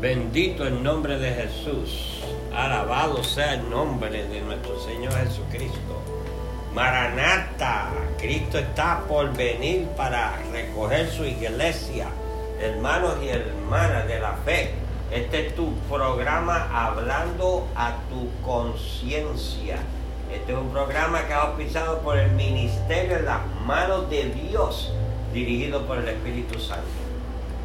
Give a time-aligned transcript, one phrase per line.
[0.00, 2.22] Bendito el nombre de Jesús.
[2.54, 6.00] Alabado sea el nombre de nuestro Señor Jesucristo.
[6.74, 12.06] Maranata, Cristo está por venir para recoger su iglesia.
[12.62, 14.70] Hermanos y hermanas de la fe,
[15.10, 19.80] este es tu programa hablando a tu conciencia.
[20.32, 24.94] Este es un programa que ha auspiciado por el ministerio en las manos de Dios,
[25.34, 26.99] dirigido por el Espíritu Santo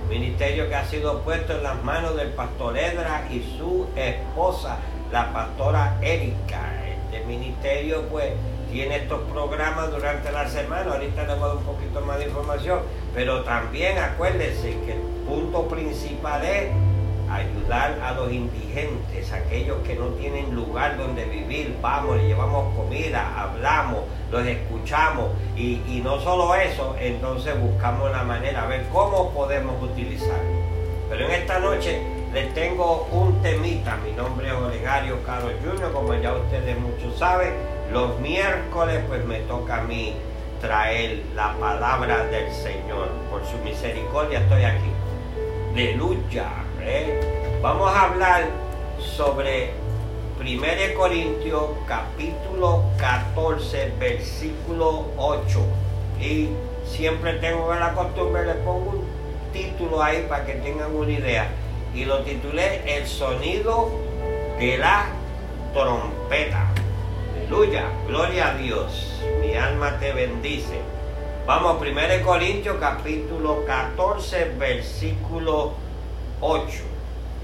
[0.10, 4.78] ministerio que ha sido puesto en las manos del pastor Edra y su esposa,
[5.12, 6.72] la pastora Erika.
[6.86, 8.34] Este ministerio pues
[8.72, 12.26] tiene estos programas durante la semana, ahorita les voy a dar un poquito más de
[12.26, 12.80] información,
[13.14, 16.70] pero también acuérdense que el punto principal es
[17.30, 23.42] ayudar a los indigentes, aquellos que no tienen lugar donde vivir, vamos, le llevamos comida,
[23.42, 24.02] hablamos,
[24.32, 30.40] los escuchamos y, no solo eso, entonces buscamos la manera, a ver cómo podemos utilizar.
[31.10, 32.02] Pero en esta noche
[32.34, 37.54] les tengo un temita, mi nombre es Olegario Carlos Junior, como ya ustedes muchos saben,
[37.92, 40.14] los miércoles pues me toca a mí
[40.62, 44.92] traer la palabra del Señor, por su misericordia estoy aquí.
[45.74, 46.65] Aleluya.
[46.86, 47.60] ¿Eh?
[47.62, 48.46] Vamos a hablar
[49.00, 49.72] sobre
[50.40, 50.62] 1
[50.96, 55.60] Corintios capítulo 14 versículo 8
[56.22, 56.50] y
[56.86, 59.04] siempre tengo la costumbre le pongo un
[59.52, 61.48] título ahí para que tengan una idea
[61.94, 63.90] y lo titulé el sonido
[64.60, 65.06] de la
[65.74, 66.68] trompeta
[67.36, 70.80] aleluya gloria a Dios mi alma te bendice
[71.48, 71.92] vamos 1
[72.24, 75.85] Corintios capítulo 14 versículo 8.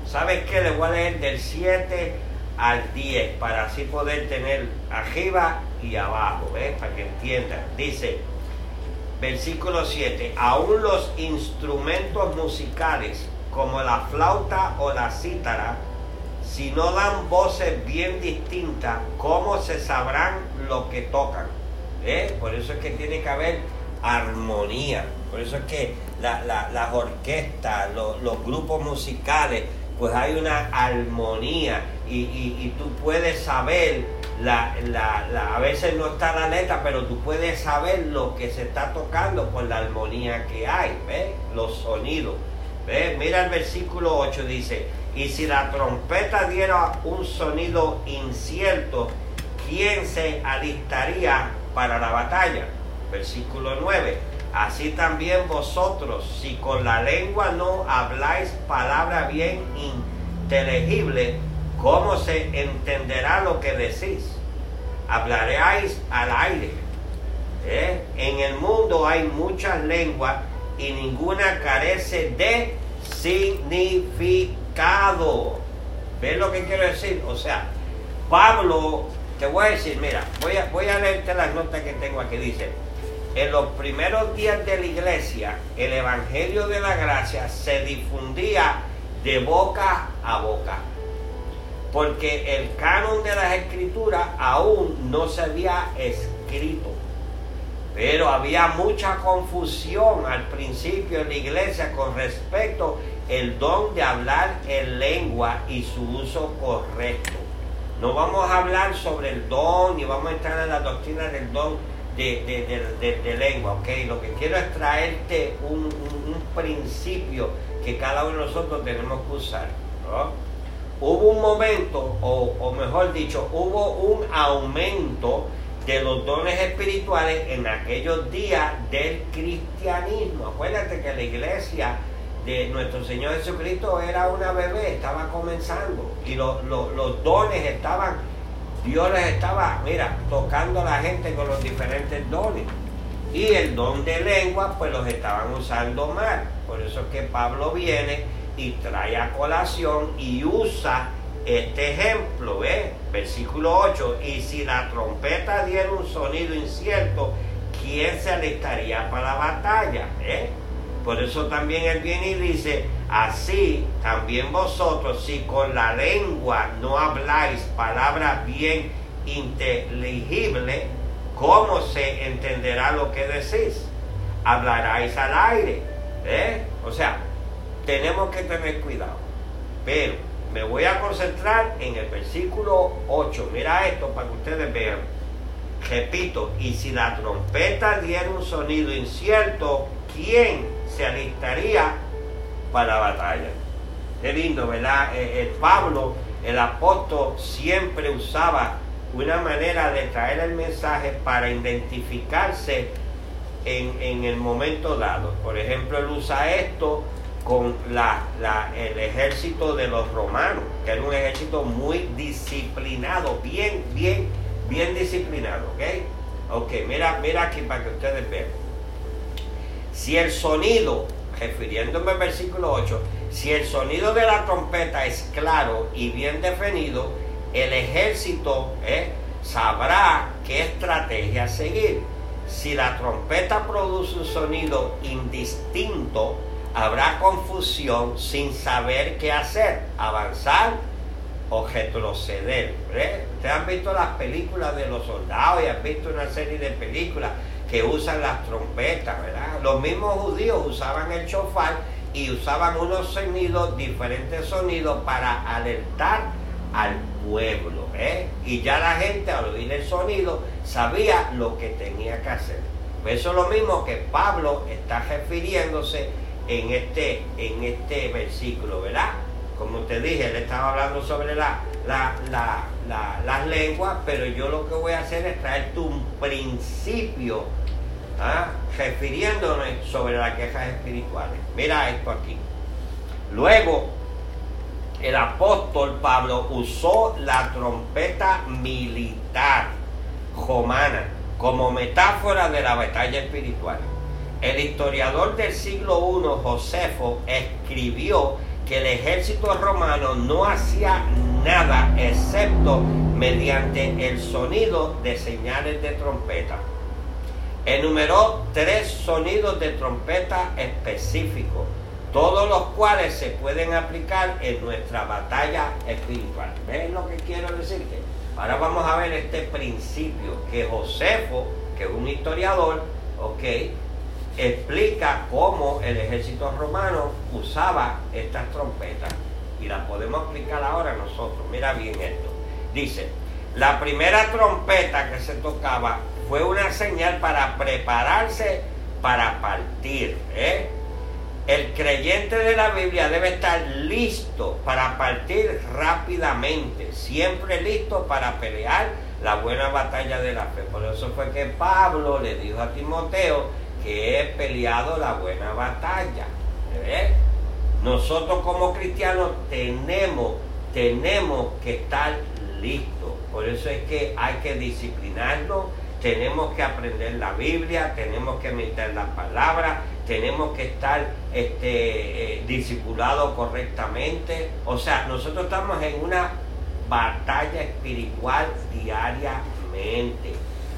[0.05, 0.61] ¿Sabes qué?
[0.61, 2.15] Le voy a leer del 7
[2.57, 6.77] al 10 para así poder tener arriba y abajo, ¿ves?
[6.77, 7.61] Para que entiendan.
[7.77, 8.19] Dice,
[9.19, 15.77] versículo 7, aún los instrumentos musicales como la flauta o la cítara,
[16.43, 21.47] si no dan voces bien distintas, ¿cómo se sabrán lo que tocan?
[22.03, 22.35] ¿Eh?
[22.39, 23.59] Por eso es que tiene que haber
[24.01, 25.05] armonía.
[25.29, 29.63] Por eso es que las orquestas, los, grupos musicales,
[29.97, 34.05] pues hay una armonía y, tú puedes saber,
[34.41, 34.75] la,
[35.55, 39.49] a veces no está la letra, pero tú puedes saber lo que se está tocando
[39.49, 41.31] por la armonía que hay, ¿ves?
[41.55, 42.35] Los sonidos.
[42.85, 43.17] ¿ves?
[43.17, 49.09] Mira el versículo 8, dice, y si la trompeta diera un sonido incierto,
[49.67, 52.65] ¿quién se alistaría para la batalla?
[53.11, 61.39] Versículo 9 Así también vosotros, si con la lengua no habláis palabra bien inteligible,
[61.81, 64.35] ¿cómo se entenderá lo que decís?
[65.07, 66.71] Hablaréis al aire.
[67.65, 68.01] ¿Eh?
[68.17, 70.37] En el mundo hay muchas lenguas
[70.77, 72.75] y ninguna carece de
[73.21, 74.41] significado.
[76.21, 77.23] ¿Ves lo que quiero decir?
[77.27, 77.67] O sea,
[78.29, 79.05] Pablo,
[79.39, 82.37] te voy a decir, mira, voy a, voy a leerte las notas que tengo aquí.
[82.37, 82.69] Dice,
[83.35, 88.81] en los primeros días de la iglesia, el Evangelio de la Gracia se difundía
[89.23, 90.79] de boca a boca,
[91.93, 96.89] porque el canon de las escrituras aún no se había escrito.
[97.93, 102.99] Pero había mucha confusión al principio en la iglesia con respecto
[103.29, 107.31] al don de hablar en lengua y su uso correcto.
[108.01, 111.51] No vamos a hablar sobre el don ni vamos a entrar en la doctrina del
[111.53, 111.77] don
[112.21, 113.87] de, lengua, ¿ok?
[114.07, 115.89] Lo que quiero es traerte un,
[116.55, 117.49] principio
[117.85, 119.69] que cada uno de nosotros tenemos que usar,
[120.99, 125.47] Hubo un momento, o, o mejor dicho, hubo un aumento
[125.85, 130.49] de los dones espirituales en aquellos días del cristianismo.
[130.49, 131.97] Acuérdate que la iglesia
[132.45, 138.17] de nuestro Señor Jesucristo era una bebé, estaba comenzando y los dones estaban
[138.83, 142.63] Dios les estaba, mira, tocando a la gente con los diferentes dones.
[143.33, 146.43] Y el don de lengua, pues los estaban usando mal.
[146.67, 148.25] Por eso es que Pablo viene
[148.57, 151.09] y trae a colación y usa
[151.45, 152.91] este ejemplo, ¿ves?
[153.11, 154.19] Versículo 8.
[154.25, 157.33] Y si la trompeta diera un sonido incierto,
[157.81, 160.07] ¿quién se alistaría para la batalla?
[160.21, 160.49] ¿Eh?
[161.05, 166.97] Por eso también él viene y dice, así también vosotros, si con la lengua no
[166.97, 168.91] habláis palabras bien
[169.25, 170.85] inteligibles,
[171.35, 173.85] ¿cómo se entenderá lo que decís?
[174.45, 175.83] Hablaráis al aire.
[176.25, 176.63] ¿eh?
[176.85, 177.17] O sea,
[177.85, 179.17] tenemos que tener cuidado.
[179.83, 180.13] Pero
[180.53, 183.49] me voy a concentrar en el versículo 8.
[183.51, 184.99] Mira esto para que ustedes vean.
[185.89, 191.95] Repito, y si la trompeta diera un sonido incierto, ¿quién se alistaría
[192.71, 193.49] para la batalla.
[194.21, 195.15] Qué lindo, ¿verdad?
[195.15, 198.77] El Pablo, el apóstol, siempre usaba
[199.13, 202.89] una manera de traer el mensaje para identificarse
[203.65, 205.33] en, el momento dado.
[205.43, 207.03] Por ejemplo, él usa esto
[207.43, 208.21] con la,
[208.75, 214.27] el ejército de los romanos, que era un ejército muy disciplinado, bien, bien,
[214.69, 216.63] bien disciplinado, ¿ok?
[216.63, 218.45] Ok, mira, mira aquí para que ustedes vean.
[219.93, 221.07] Si el sonido,
[221.41, 223.01] refiriéndome al versículo 8,
[223.31, 227.11] si el sonido de la trompeta es claro y bien definido,
[227.53, 229.11] el ejército ¿eh?
[229.41, 232.01] sabrá qué estrategia seguir.
[232.47, 236.37] Si la trompeta produce un sonido indistinto,
[236.75, 240.73] habrá confusión sin saber qué hacer, avanzar
[241.49, 242.75] o retroceder.
[242.87, 247.31] Ustedes han visto las películas de los soldados y han visto una serie de películas
[247.71, 249.61] que usan las trompetas, ¿verdad?
[249.63, 251.77] Los mismos judíos usaban el chofar
[252.13, 256.33] y usaban unos sonidos, diferentes sonidos para alertar
[256.73, 257.87] al pueblo.
[257.95, 258.27] ¿eh?
[258.45, 262.59] Y ya la gente al oír el sonido sabía lo que tenía que hacer.
[263.05, 266.09] Eso es lo mismo que Pablo está refiriéndose
[266.49, 269.11] en este, en este versículo, ¿verdad?
[269.57, 271.59] Como te dije, él estaba hablando sobre la,
[273.25, 277.45] las lenguas, pero yo lo que voy a hacer es traerte un principio
[278.21, 278.47] ¿ah?
[278.77, 281.39] refiriéndome sobre las quejas espirituales.
[281.55, 282.37] Mira esto aquí.
[283.33, 283.89] Luego,
[285.01, 289.69] el apóstol Pablo usó la trompeta militar
[290.35, 291.05] romana
[291.37, 293.79] como metáfora de la batalla espiritual.
[294.41, 301.03] El historiador del siglo I, Josefo, escribió que el ejército romano no hacía
[301.43, 306.57] nada excepto mediante el sonido de señales de trompeta.
[307.65, 311.65] Enumeró tres sonidos de trompeta específicos
[312.11, 316.51] todos los cuales se pueden aplicar en nuestra batalla espiritual.
[316.67, 317.99] ¿Ven lo que quiero decirte?
[318.35, 321.47] Ahora vamos a ver este principio que Josefo,
[321.77, 322.83] que es un historiador,
[323.19, 323.43] ok,
[324.37, 329.13] explica cómo el ejército romano usaba estas trompetas
[329.61, 331.45] y las podemos explicar ahora nosotros.
[331.49, 332.29] Mira bien esto.
[332.73, 333.07] Dice,
[333.55, 335.99] la primera trompeta que se tocaba
[336.31, 338.61] fue una señal para prepararse
[339.01, 340.17] para partir.
[340.33, 340.69] ¿eh?
[341.45, 348.91] El creyente de la Biblia debe estar listo para partir rápidamente, siempre listo para pelear
[349.21, 350.61] la buena batalla de la fe.
[350.71, 353.47] Por eso fue que Pablo le dijo a Timoteo
[353.83, 356.27] que he peleado la buena batalla.
[357.83, 360.35] Nosotros como cristianos tenemos,
[360.73, 362.13] tenemos que estar
[362.61, 363.11] listos.
[363.33, 365.65] Por eso es que hay que disciplinarnos,
[366.01, 372.43] tenemos que aprender la Biblia, tenemos que meter las palabras, tenemos que estar este, eh,
[372.47, 374.49] discipulados correctamente.
[374.65, 376.31] O sea, nosotros estamos en una
[376.89, 380.33] batalla espiritual diariamente.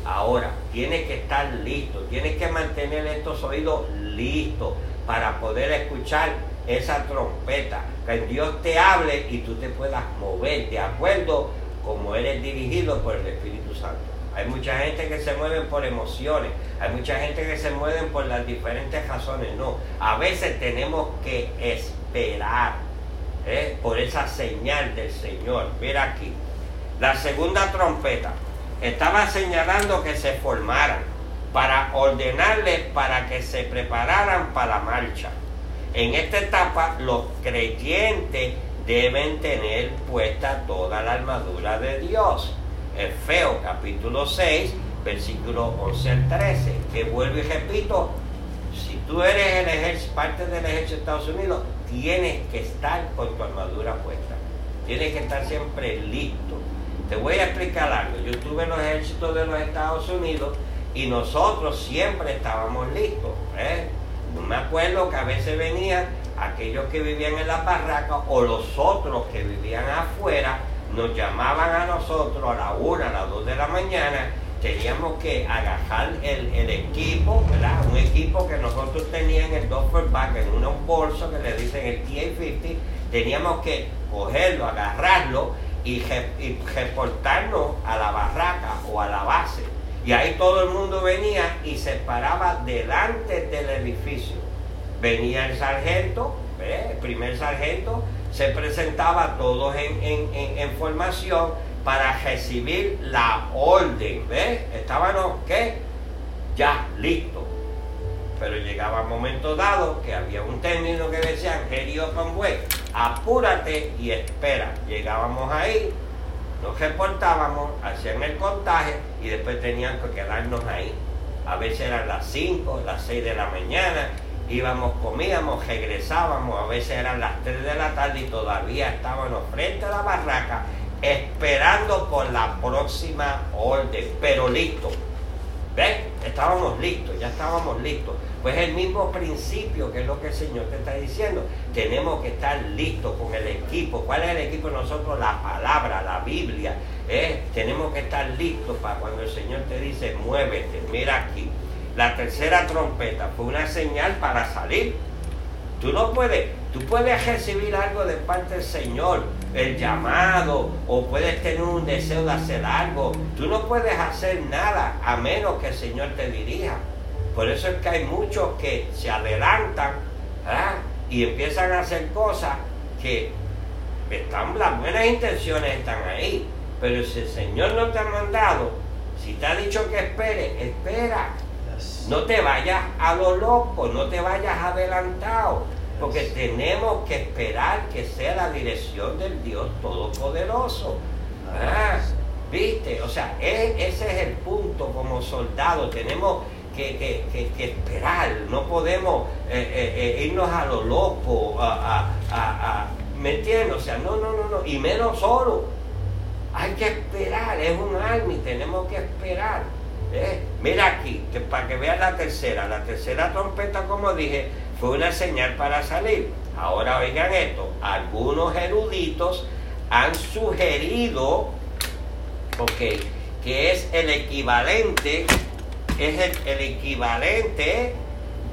[0.05, 4.73] Ahora, tienes que estar listo, tienes que mantener estos oídos listos
[5.07, 6.33] para poder escuchar
[6.67, 11.51] esa trompeta, que Dios te hable y tú te puedas mover de acuerdo
[11.83, 14.12] como eres dirigido por el Espíritu Santo.
[14.35, 18.25] Hay mucha gente que se mueve por emociones, hay mucha gente que se mueve por
[18.25, 19.55] las diferentes razones.
[19.57, 22.73] No, a veces tenemos que esperar
[23.45, 23.77] ¿eh?
[23.81, 25.69] por esa señal del Señor.
[25.79, 26.33] Mira aquí,
[26.99, 28.33] la segunda trompeta
[28.81, 31.03] estaba señalando que se formaran
[31.53, 35.29] para ordenarles para que se prepararan para la marcha.
[35.93, 38.55] En esta etapa los creyentes
[38.87, 42.55] deben tener puesta toda la armadura de Dios
[42.97, 44.73] Efeo capítulo 6,
[45.03, 48.11] versículo 11 al 13, que vuelvo y repito,
[48.73, 53.35] si tú eres el ejército, parte del ejército de Estados Unidos, tienes que estar con
[53.35, 54.35] tu armadura puesta.
[54.85, 56.57] Tienes que estar siempre listo.
[57.09, 58.19] Te voy a explicar algo.
[58.23, 60.57] Yo estuve en los ejércitos de los Estados Unidos
[60.93, 63.31] y nosotros siempre estábamos listos.
[63.57, 63.87] ¿eh?
[64.47, 66.05] Me acuerdo que a veces venían
[66.37, 70.59] aquellos que vivían en la barraca o los otros que vivían afuera
[70.95, 74.31] nos llamaban a nosotros a la una, a las dos de la mañana,
[74.61, 77.85] teníamos que agajar el, equipo, ¿verdad?
[77.89, 81.85] Un equipo que nosotros teníamos en el Duffer Back, en un bolso que le dicen
[81.85, 82.75] el TA-50,
[83.11, 86.01] teníamos que cogerlo, agarrarlo y,
[86.39, 89.63] y reportarnos a la barraca o a la base.
[90.05, 94.35] Y ahí todo el mundo venía y se paraba delante del edificio.
[95.01, 101.51] Venía el sargento, el primer sargento, se presentaba todos en, formación
[101.83, 104.27] para recibir la orden.
[104.27, 104.61] ¿Ves?
[104.73, 105.75] Estábamos, ¿qué?
[106.55, 107.43] Ya listos.
[108.39, 112.57] pero llegaba momento dado que había un término que decían, Gerio Conway,
[112.93, 114.73] apúrate y espera.
[114.87, 115.93] Llegábamos ahí,
[116.61, 120.93] nos reportábamos, hacían el contaje y después tenían que quedarnos ahí.
[121.45, 124.09] A veces eran las 5, las 6 de la mañana,
[124.49, 129.85] íbamos, comíamos, regresábamos, a veces eran las 3 de la tarde y todavía estábamos frente
[129.85, 130.65] a la barraca
[131.01, 134.89] esperando por la próxima orden, pero listo.
[135.75, 135.97] ¿Ves?
[136.25, 138.15] Estábamos listos, ya estábamos listos.
[138.43, 141.43] Pues el mismo principio que es lo que el Señor te está diciendo.
[141.73, 144.01] Tenemos que estar listos con el equipo.
[144.01, 145.19] ¿Cuál es el equipo de nosotros?
[145.19, 146.75] La palabra, la Biblia.
[147.09, 147.43] ¿eh?
[147.53, 151.49] Tenemos que estar listos para cuando el Señor te dice, muévete, mira aquí.
[151.95, 154.95] La tercera trompeta fue una señal para salir.
[155.79, 161.43] Tú no puedes, tú puedes recibir algo de parte del Señor, el llamado, o puedes
[161.43, 163.11] tener un deseo de hacer algo.
[163.37, 166.77] Tú no puedes hacer nada a menos que el Señor te dirija.
[167.35, 169.91] Por eso es que hay muchos que se adelantan
[171.09, 172.55] y empiezan a hacer cosas
[173.01, 173.31] que
[174.09, 176.47] están, las buenas intenciones están ahí.
[176.81, 178.71] Pero si el Señor no te ha mandado,
[179.23, 181.29] si te ha dicho que espere, espera.
[182.07, 185.63] No te vayas a lo loco, no te vayas adelantado,
[185.99, 190.97] porque tenemos que esperar que sea la dirección del Dios Todopoderoso.
[192.51, 193.01] ¿Viste?
[193.01, 195.89] O sea, e, ese es el punto como soldado.
[195.89, 196.43] Tenemos
[196.75, 197.25] que,
[197.57, 202.87] esperar, no podemos eh, eh, eh, irnos a lo loco, a, a,
[203.17, 203.75] ¿me entiendes?
[203.75, 205.65] O sea, no, no, no, no, y menos solo.
[206.53, 209.63] Hay que esperar, es un army, tenemos que esperar.
[210.63, 214.47] Mira aquí, para que veas la tercera, la tercera trompeta, como dije,
[214.79, 216.29] fue una señal para salir.
[216.57, 219.45] Ahora oigan esto, algunos eruditos
[219.89, 221.49] han sugerido,
[222.57, 223.03] ok,
[223.43, 225.25] que es el equivalente
[225.99, 227.93] es el, equivalente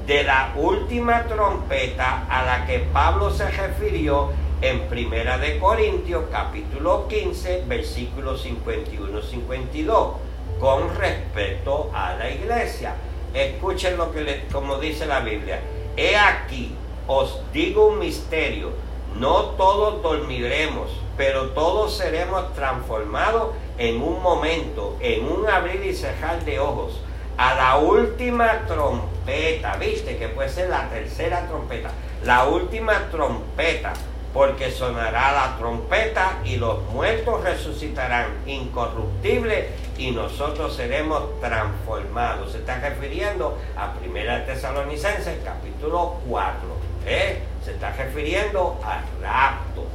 [0.05, 7.07] de la última trompeta a la que Pablo se refirió en Primera de Corintios capítulo
[7.07, 10.30] 15 versículos 51-52
[10.61, 12.93] con respecto a la iglesia.
[13.33, 15.59] Escuchen lo que como dice la Biblia.
[15.97, 16.75] He aquí,
[17.07, 18.69] os digo un misterio,
[19.17, 26.45] no todos dormiremos, pero todos seremos transformados en un momento, en un abrir y cerrar
[26.45, 27.01] de ojos
[27.37, 31.89] a la última trompeta, viste que puede ser la tercera trompeta,
[32.23, 33.93] la última trompeta,
[34.31, 39.65] porque sonará la trompeta y los muertos resucitarán incorruptibles
[40.01, 42.53] y nosotros seremos transformados.
[42.53, 46.59] Se está refiriendo a Primera Tesalonicenses capítulo 4.
[47.05, 47.43] ¿eh?
[47.63, 49.85] Se está refiriendo al rapto.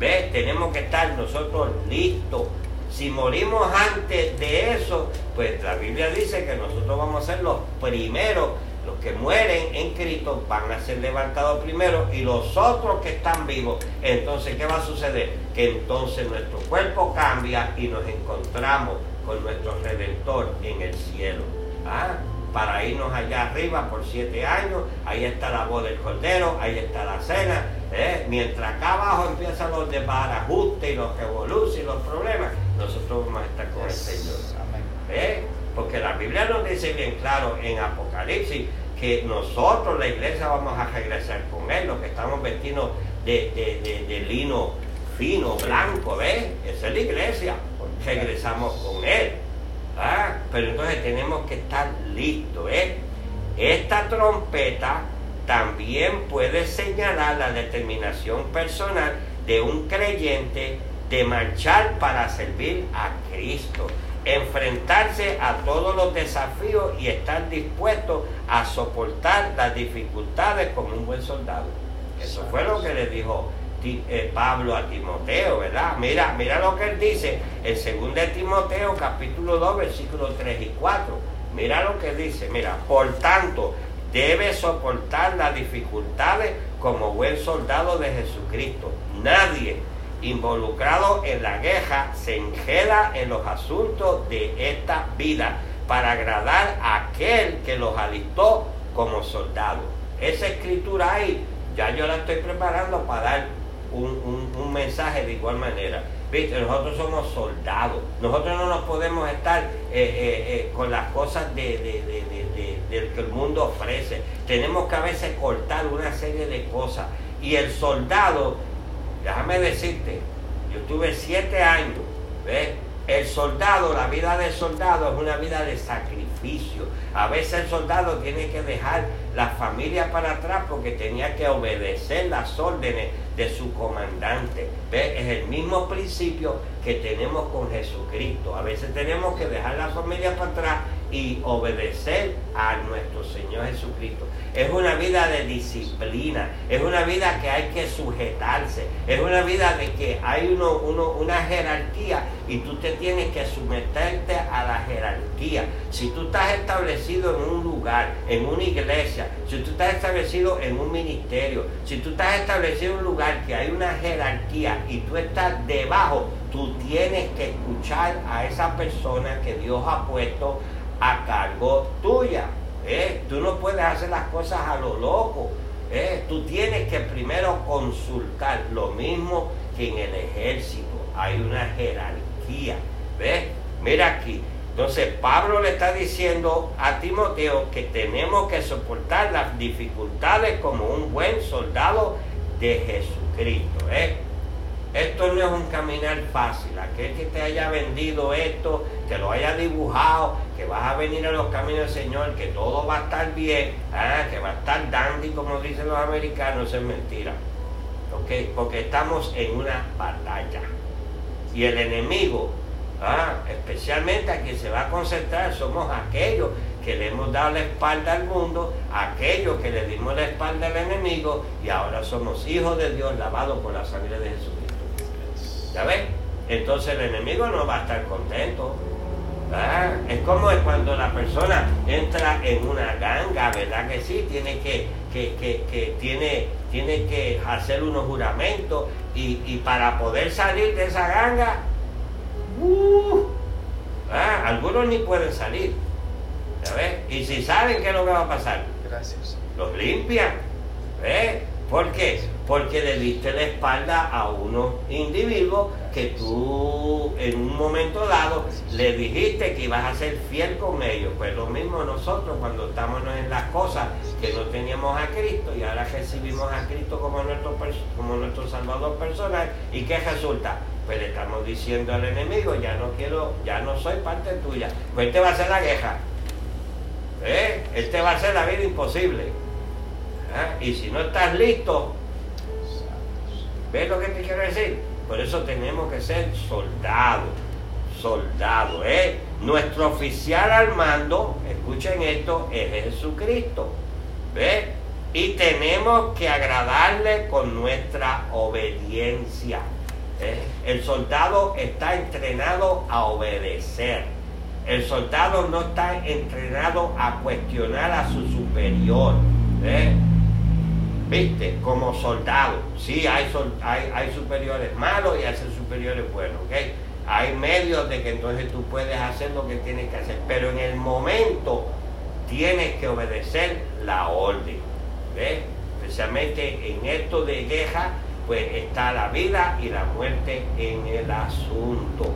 [0.00, 0.32] ¿Ves?
[0.32, 2.48] Tenemos que estar nosotros listos
[2.90, 7.60] si morimos antes de eso, pues la Biblia dice que nosotros vamos a ser los
[7.80, 8.50] primeros,
[8.84, 13.46] los que mueren en Cristo van a ser levantados primero y los otros que están
[13.46, 15.38] vivos, entonces ¿qué va a suceder?
[15.54, 21.42] Que entonces nuestro cuerpo cambia y nos encontramos con nuestro Redentor en el cielo.
[21.86, 22.16] ¿Ah?
[22.52, 27.04] Para irnos allá arriba por siete años, ahí está la voz del Cordero, ahí está
[27.04, 28.26] la cena, ¿eh?
[28.28, 33.46] mientras acá abajo empiezan los desbarajustes y los revoluciones y los problemas, nosotros vamos a
[33.46, 34.36] estar con el Señor.
[35.08, 35.44] ¿Eh?
[35.74, 38.66] Porque la Biblia nos dice bien claro en Apocalipsis
[39.00, 42.90] que nosotros, la iglesia, vamos a regresar con Él, los que estamos vestidos
[43.24, 44.74] de, lino
[45.18, 46.44] fino, blanco, ¿ves?
[46.66, 47.54] Esa es la iglesia,
[48.04, 49.32] regresamos con Él.
[49.98, 50.36] ¿Ah?
[50.50, 52.96] Pero entonces tenemos que estar listos, ¿eh?
[53.56, 55.02] Esta trompeta
[55.46, 59.14] también puede señalar la determinación personal
[59.46, 60.78] de un creyente
[61.10, 63.86] de marchar para servir a Cristo,
[64.24, 71.20] enfrentarse a todos los desafíos y estar dispuesto a soportar las dificultades como un buen
[71.20, 71.66] soldado.
[72.22, 73.50] Eso fue lo que le dijo
[73.84, 75.96] eh, Pablo a Timoteo, ¿verdad?
[75.98, 80.72] Mira, mira lo que él dice en 2 de Timoteo capítulo 2 versículos 3 y
[80.78, 81.18] 4.
[81.54, 83.74] Mira lo que dice, mira, por tanto,
[84.12, 88.90] debe soportar las dificultades como buen soldado de Jesucristo.
[89.22, 89.76] Nadie
[90.22, 95.58] involucrado en la guerra se enjeda en los asuntos de esta vida
[95.88, 99.80] para agradar a aquel que los alistó como soldado.
[100.20, 101.44] Esa escritura ahí,
[101.76, 103.61] ya yo la estoy preparando para dar
[103.92, 106.02] un, mensaje de igual manera.
[106.30, 106.58] ¿Viste?
[106.60, 108.02] Nosotros somos soldados.
[108.22, 112.02] Nosotros no nos podemos estar eh, eh, eh, con las cosas de,
[112.88, 114.22] del que el mundo ofrece.
[114.46, 117.06] Tenemos que a veces cortar una serie de cosas.
[117.42, 118.56] Y el soldado
[119.24, 120.18] Déjame decirte,
[120.72, 122.00] yo tuve siete años,
[122.44, 122.70] ¿ves?
[123.06, 126.84] el soldado, la vida del soldado es una vida de sacrificio.
[127.14, 129.06] A veces el soldado tiene que dejar
[129.36, 134.68] la familia para atrás porque tenía que obedecer las órdenes de su comandante.
[134.90, 135.18] ¿Ve?
[135.18, 138.54] Es el mismo principio que tenemos con Jesucristo.
[138.54, 140.78] A veces tenemos que dejar la familia para atrás
[141.10, 144.26] y obedecer a nuestro Señor Jesucristo.
[144.54, 149.78] Es una vida de disciplina, es una vida que hay que sujetarse, es una vida
[149.78, 150.78] de que hay uno,
[151.12, 155.64] una jerarquía y tú te tienes que someterte a la jerarquía.
[155.90, 160.78] Si tú estás establecido en un lugar, en una iglesia, si tú estás establecido en
[160.78, 165.16] un ministerio, si tú estás establecido en un lugar que hay una jerarquía y tú
[165.16, 170.60] estás debajo, tú tienes que escuchar a esa persona que Dios ha puesto
[171.00, 172.44] a cargo tuya.
[172.86, 173.22] ¿Eh?
[173.28, 175.50] Tú no puedes hacer las cosas a lo loco.
[175.90, 176.24] ¿eh?
[176.28, 180.86] Tú tienes que primero consultar lo mismo que en el ejército.
[181.16, 182.76] Hay una jerarquía.
[183.18, 183.44] ¿Ves?
[183.82, 184.42] Mira aquí.
[184.70, 191.12] Entonces Pablo le está diciendo a Timoteo que tenemos que soportar las dificultades como un
[191.12, 192.16] buen soldado
[192.58, 193.86] de Jesucristo.
[193.90, 194.16] ¿eh?
[194.94, 196.78] Esto no es un caminar fácil.
[196.78, 201.32] Aquel que te haya vendido esto, que lo haya dibujado, que vas a venir a
[201.32, 204.90] los caminos del Señor, que todo va a estar bien, ah, que va a estar
[204.90, 207.32] dandy, como dicen los americanos, es mentira.
[208.54, 210.62] Porque estamos en una batalla.
[211.54, 212.50] Y el enemigo,
[213.02, 216.50] ah, especialmente a quien se va a concentrar, somos aquellos
[216.84, 220.76] que le hemos dado la espalda al mundo, aquellos que le dimos la espalda al
[220.76, 224.52] enemigo, y ahora somos hijos de Dios lavados por la sangre de Jesús.
[225.72, 226.02] ¿Ya ves?
[226.48, 228.76] Entonces el enemigo no va a estar contento.
[230.08, 234.26] Es como cuando la persona entra en una ganga, ¿verdad que sí?
[234.30, 241.06] Tiene que, que, tiene, tiene que hacer unos juramentos y, para poder salir de esa
[241.06, 241.56] ganga,
[242.60, 243.26] uh,
[244.46, 245.74] algunos ni pueden salir.
[246.64, 246.94] ¿Ya ves?
[247.10, 248.64] Y si saben, ¿qué es lo que va a pasar?
[248.88, 249.36] Gracias.
[249.58, 250.32] Los limpian.
[251.02, 251.42] ¿Ves?
[251.72, 252.20] ¿Por qué?
[252.46, 258.92] Porque le diste la espalda a unos individuos que tú en un momento dado le
[258.92, 261.14] dijiste que ibas a ser fiel con ellos.
[261.16, 263.88] Pues lo mismo nosotros cuando estamos en las cosas
[264.20, 267.56] que no teníamos a Cristo y ahora recibimos a Cristo como nuestro,
[267.96, 269.50] como nuestro Salvador personal.
[269.72, 270.58] ¿Y qué resulta?
[270.84, 274.68] Pues le estamos diciendo al enemigo, ya no quiero, ya no soy parte tuya.
[274.94, 275.96] Pues este va a ser la queja.
[277.24, 277.64] ¿Eh?
[277.74, 279.32] Este va a ser la vida imposible.
[280.34, 280.56] ¿Ah?
[280.60, 281.94] Y si no estás listo,
[283.72, 284.78] ¿ves lo que te quiero decir?
[285.06, 287.28] Por eso tenemos que ser soldados,
[288.00, 289.18] soldados, ¿eh?
[289.42, 293.68] Nuestro oficial al mando, escuchen esto, es Jesucristo,
[294.34, 294.66] ¿ves?
[295.12, 299.60] Y tenemos que agradarle con nuestra obediencia.
[300.20, 300.38] ¿eh?
[300.64, 304.04] El soldado está entrenado a obedecer.
[304.66, 309.14] El soldado no está entrenado a cuestionar a su superior.
[309.64, 309.94] ¿eh?
[311.12, 312.54] Viste, como soldado.
[312.78, 313.30] Sí, hay,
[313.62, 316.56] hay, superiores malos y hay superiores buenos, ¿ok?
[317.06, 320.58] Hay medios de que entonces tú puedes hacer lo que tienes que hacer, pero en
[320.58, 321.66] el momento
[322.28, 324.58] tienes que obedecer la orden,
[325.14, 325.40] ¿ves?
[325.82, 327.90] Especialmente en esto de guerra,
[328.26, 332.06] pues está la vida y la muerte en el asunto.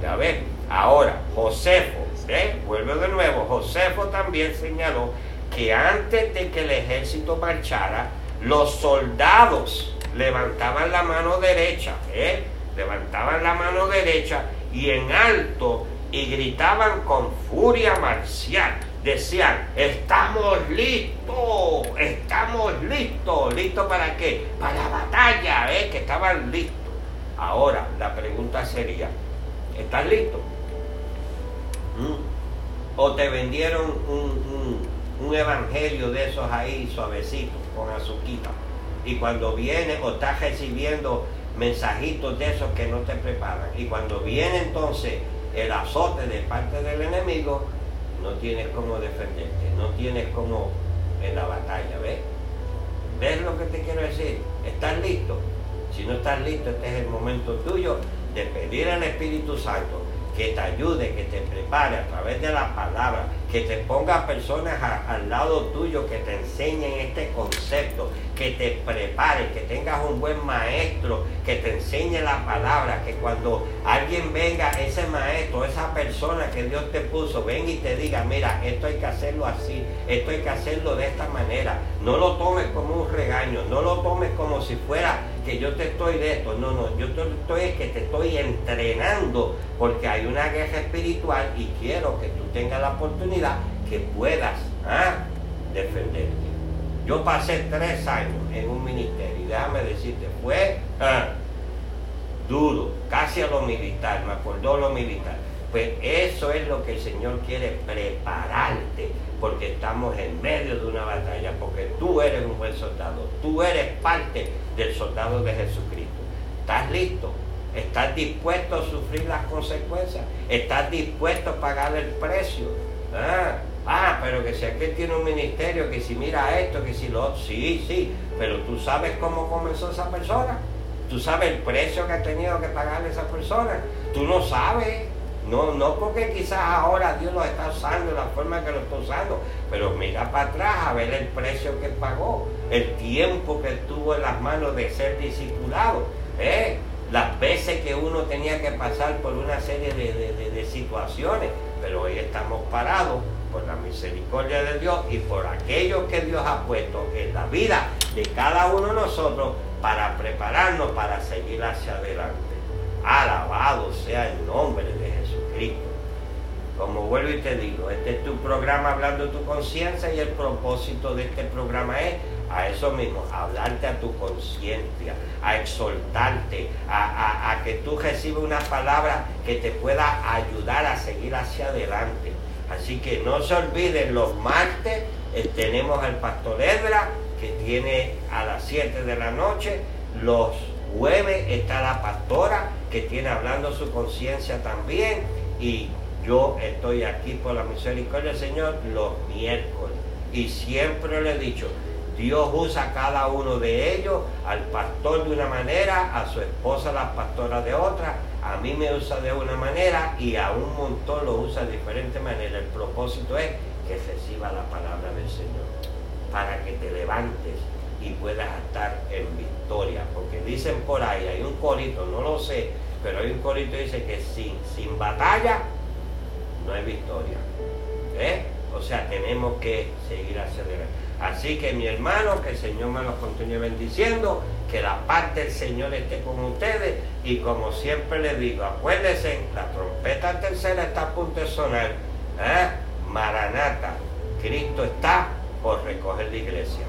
[0.00, 0.38] ¿Ya ves?
[0.70, 2.64] Ahora, Josefo, ¿ves?
[2.66, 5.10] Vuelve de nuevo, Josefo también señaló
[5.54, 8.10] que antes de que el ejército marchara,
[8.42, 12.44] los soldados levantaban la mano derecha, ¿eh?
[12.76, 18.78] levantaban la mano derecha y en alto y gritaban con furia marcial.
[19.02, 23.54] Decían, estamos listos, estamos listos.
[23.54, 24.46] ¿Listos para qué?
[24.58, 25.88] Para la batalla, ¿eh?
[25.90, 26.74] que estaban listos.
[27.36, 29.08] Ahora, la pregunta sería,
[29.78, 30.38] ¿estás listo?
[31.98, 32.96] ¿Mm?
[32.96, 34.88] ¿O te vendieron un,
[35.20, 37.67] un evangelio de esos ahí suavecitos?
[37.78, 38.50] Con azuquita.
[39.04, 43.70] Y cuando viene o estás recibiendo mensajitos de esos que no te preparan.
[43.76, 45.14] Y cuando viene entonces
[45.54, 47.64] el azote de parte del enemigo,
[48.22, 50.70] no tienes cómo defenderte, no tienes cómo
[51.22, 52.18] en la batalla, ¿ves?
[53.20, 54.38] ¿Ves lo que te quiero decir?
[54.66, 55.40] ¿Estás listo?
[55.96, 57.98] Si no estás listo, este es el momento tuyo
[58.34, 60.02] de pedir al Espíritu Santo
[60.36, 64.82] que te ayude, que te prepare a través de la palabra, que te ponga personas
[64.82, 70.44] al lado tuyo que te enseñen este concepto, que te prepare, que tengas un buen
[70.44, 76.64] maestro, que te enseñe la palabra, que cuando alguien venga, ese maestro, esa persona que
[76.64, 80.38] Dios te puso, venga y te diga, mira, esto hay que hacerlo así, esto hay
[80.42, 81.78] que hacerlo de esta manera.
[82.02, 85.84] No lo tomes como un regaño, no lo tomes como si fuera que yo te
[85.84, 86.54] estoy de esto.
[86.54, 91.66] No, no, yo estoy es que te estoy entrenando porque hay una guerra espiritual y
[91.80, 93.56] quiero que tú tengas la oportunidad
[93.88, 95.18] que puedas ¿ah?
[95.72, 96.48] defenderte.
[97.06, 101.28] Yo pasé tres años en un ministerio y déjame decirte, fue ¿ah?
[102.48, 105.36] duro, casi a lo militar, me acordó lo militar.
[105.70, 111.04] Pues eso es lo que el Señor quiere prepararte, porque estamos en medio de una
[111.04, 116.18] batalla, porque tú eres un buen soldado, tú eres parte del soldado de Jesucristo.
[116.62, 117.32] ¿Estás listo?
[117.78, 120.24] ¿Estás dispuesto a sufrir las consecuencias?
[120.48, 122.66] ¿Estás dispuesto a pagar el precio?
[123.14, 127.08] Ah, ah, pero que si aquel tiene un ministerio, que si mira esto, que si
[127.08, 130.58] lo sí, sí, pero tú sabes cómo comenzó esa persona.
[131.08, 133.80] Tú sabes el precio que ha tenido que pagar esa persona.
[134.12, 135.04] Tú no sabes.
[135.48, 138.96] No, no porque quizás ahora Dios lo está usando de la forma que lo está
[138.96, 144.16] usando, pero mira para atrás a ver el precio que pagó, el tiempo que tuvo
[144.16, 146.06] en las manos de ser discipulado,
[146.38, 146.76] ¿eh?
[147.10, 150.28] Las veces que uno tenía que pasar por una serie de,
[150.66, 151.48] situaciones,
[151.80, 156.62] pero hoy estamos parados por la misericordia de Dios y por aquello que Dios ha
[156.66, 162.36] puesto en la vida de cada uno de nosotros para prepararnos para seguir hacia adelante.
[163.02, 165.87] Alabado sea el nombre de Jesucristo.
[166.78, 171.12] Como vuelvo y te digo, este es tu programa hablando tu conciencia y el propósito
[171.16, 172.14] de este programa es
[172.50, 179.26] a eso mismo, hablarte a tu conciencia, a exhortarte, a, que tú recibas una palabra
[179.44, 182.32] que te pueda ayudar a seguir hacia adelante.
[182.70, 185.02] Así que no se olviden, los martes
[185.34, 187.08] eh, tenemos al pastor Edra,
[187.40, 189.80] que tiene a las 7 de la noche,
[190.22, 190.52] los
[190.96, 195.22] jueves está la pastora, que tiene hablando su conciencia también,
[195.60, 195.88] y
[196.28, 199.96] yo estoy aquí por la misericordia del Señor los miércoles.
[200.30, 201.68] Y siempre le he dicho,
[202.18, 206.92] Dios usa a cada uno de ellos, al pastor de una manera, a su esposa
[206.92, 211.24] la pastora de otra, a mí me usa de una manera y a un montón
[211.24, 212.58] lo usa de diferente manera.
[212.58, 213.52] El propósito es
[213.88, 215.64] que reciba la palabra del Señor,
[216.30, 217.56] para que te levantes
[218.02, 220.02] y puedas estar en victoria.
[220.12, 223.84] Porque dicen por ahí, hay un corito, no lo sé, pero hay un corito que
[223.84, 225.62] dice que sin, sin batalla
[226.68, 227.38] no hay victoria.
[228.18, 228.42] ¿Eh?
[228.76, 230.86] O sea, tenemos que seguir adelante.
[231.20, 235.50] Así que mi hermano, que el Señor me los continúe bendiciendo, que la paz del
[235.50, 241.14] Señor esté con ustedes y como siempre les digo, acuérdense, la trompeta tercera está a
[241.14, 241.90] punto de sonar.
[242.38, 242.68] ¿eh?
[243.08, 243.94] Maranata,
[244.40, 245.28] Cristo está
[245.62, 246.84] por recoger la iglesia.